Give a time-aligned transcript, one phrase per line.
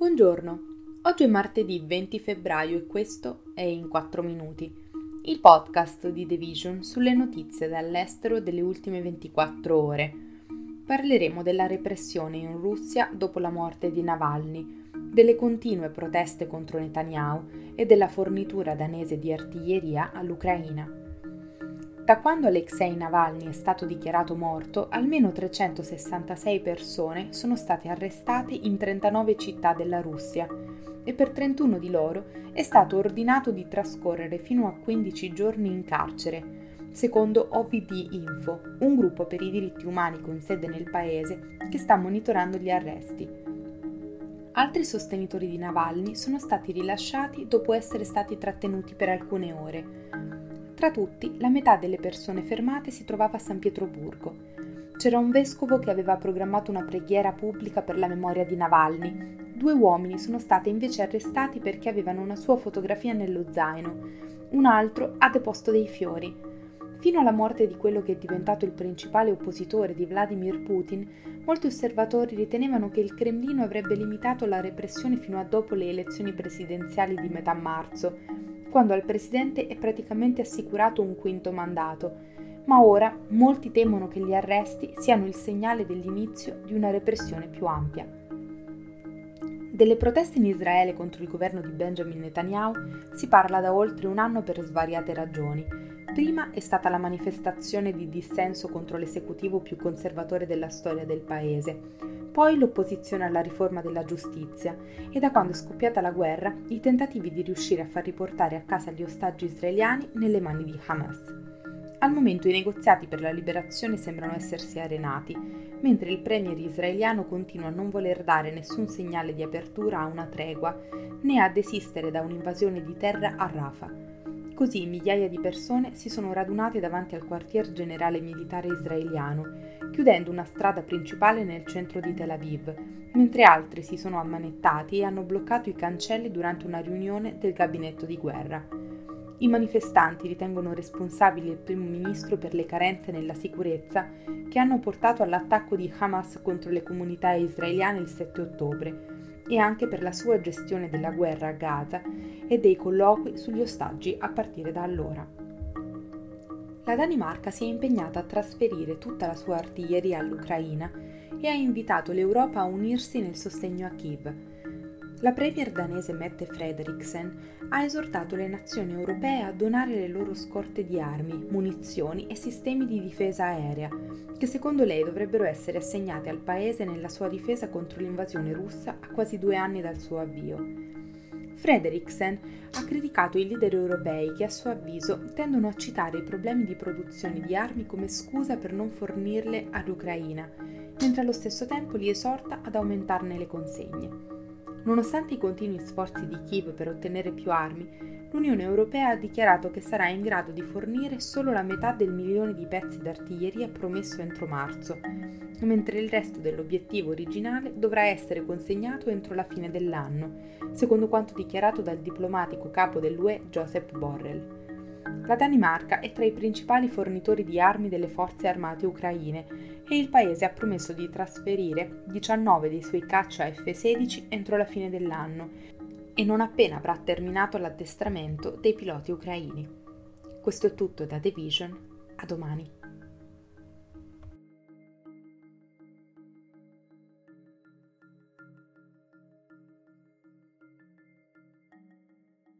[0.00, 0.60] Buongiorno,
[1.02, 4.74] oggi è martedì 20 febbraio e questo è In 4 Minuti,
[5.24, 10.14] il podcast di The Vision sulle notizie dall'estero delle ultime 24 ore.
[10.86, 17.74] Parleremo della repressione in Russia dopo la morte di Navalny, delle continue proteste contro Netanyahu
[17.74, 21.09] e della fornitura danese di artiglieria all'Ucraina.
[22.10, 28.76] Da quando Alexei Navalny è stato dichiarato morto, almeno 366 persone sono state arrestate in
[28.76, 30.48] 39 città della Russia
[31.04, 35.84] e per 31 di loro è stato ordinato di trascorrere fino a 15 giorni in
[35.84, 41.78] carcere, secondo OVD Info, un gruppo per i diritti umani con sede nel paese che
[41.78, 43.28] sta monitorando gli arresti.
[44.50, 50.39] Altri sostenitori di Navalny sono stati rilasciati dopo essere stati trattenuti per alcune ore.
[50.80, 54.34] Tra tutti, la metà delle persone fermate si trovava a San Pietroburgo.
[54.96, 59.52] C'era un vescovo che aveva programmato una preghiera pubblica per la memoria di Navalny.
[59.56, 63.94] Due uomini sono stati invece arrestati perché avevano una sua fotografia nello zaino.
[64.52, 66.34] Un altro ha deposto dei fiori.
[66.98, 71.06] Fino alla morte di quello che è diventato il principale oppositore di Vladimir Putin,
[71.44, 76.32] molti osservatori ritenevano che il Cremlino avrebbe limitato la repressione fino a dopo le elezioni
[76.32, 78.16] presidenziali di metà marzo,
[78.70, 82.28] quando al presidente è praticamente assicurato un quinto mandato,
[82.64, 87.66] ma ora molti temono che gli arresti siano il segnale dell'inizio di una repressione più
[87.66, 88.06] ampia.
[89.72, 92.74] Delle proteste in Israele contro il governo di Benjamin Netanyahu
[93.14, 95.66] si parla da oltre un anno per svariate ragioni.
[96.12, 101.78] Prima è stata la manifestazione di dissenso contro l'esecutivo più conservatore della storia del paese,
[102.32, 104.76] poi l'opposizione alla riforma della giustizia
[105.08, 108.62] e da quando è scoppiata la guerra i tentativi di riuscire a far riportare a
[108.62, 111.18] casa gli ostaggi israeliani nelle mani di Hamas.
[112.00, 115.36] Al momento i negoziati per la liberazione sembrano essersi arenati,
[115.80, 120.26] mentre il premier israeliano continua a non voler dare nessun segnale di apertura a una
[120.26, 120.76] tregua
[121.22, 124.09] né a desistere da un'invasione di terra a Rafah.
[124.60, 129.46] Così migliaia di persone si sono radunate davanti al quartier generale militare israeliano,
[129.90, 132.74] chiudendo una strada principale nel centro di Tel Aviv,
[133.14, 138.04] mentre altri si sono ammanettati e hanno bloccato i cancelli durante una riunione del gabinetto
[138.04, 138.62] di guerra.
[139.38, 144.10] I manifestanti ritengono responsabile il primo ministro per le carenze nella sicurezza
[144.46, 149.19] che hanno portato all'attacco di Hamas contro le comunità israeliane il 7 ottobre
[149.50, 152.00] e anche per la sua gestione della guerra a Gaza
[152.46, 155.26] e dei colloqui sugli ostaggi a partire da allora.
[156.84, 160.90] La Danimarca si è impegnata a trasferire tutta la sua artiglieria all'Ucraina
[161.40, 164.32] e ha invitato l'Europa a unirsi nel sostegno a Kiev,
[165.20, 170.84] la premier danese Mette Frederiksen ha esortato le nazioni europee a donare le loro scorte
[170.84, 173.90] di armi, munizioni e sistemi di difesa aerea,
[174.38, 179.12] che secondo lei dovrebbero essere assegnate al paese nella sua difesa contro l'invasione russa a
[179.12, 180.88] quasi due anni dal suo avvio.
[181.54, 182.38] Frederiksen
[182.72, 186.76] ha criticato i leader europei che a suo avviso tendono a citare i problemi di
[186.76, 190.50] produzione di armi come scusa per non fornirle all'Ucraina,
[190.98, 194.29] mentre allo stesso tempo li esorta ad aumentarne le consegne.
[194.82, 199.80] Nonostante i continui sforzi di Kiev per ottenere più armi, l'Unione Europea ha dichiarato che
[199.80, 204.46] sarà in grado di fornire solo la metà del milione di pezzi d'artiglieria promesso entro
[204.46, 204.98] marzo,
[205.60, 210.32] mentre il resto dell'obiettivo originale dovrà essere consegnato entro la fine dell'anno,
[210.72, 214.69] secondo quanto dichiarato dal diplomatico capo dell'UE Joseph Borrell.
[215.26, 219.46] La Danimarca è tra i principali fornitori di armi delle forze armate ucraine
[219.88, 224.90] e il paese ha promesso di trasferire 19 dei suoi caccia F-16 entro la fine
[224.90, 225.50] dell'anno
[226.14, 229.68] e non appena avrà terminato l'addestramento dei piloti ucraini.
[230.42, 231.78] Questo è tutto da The Vision,
[232.16, 232.79] a domani.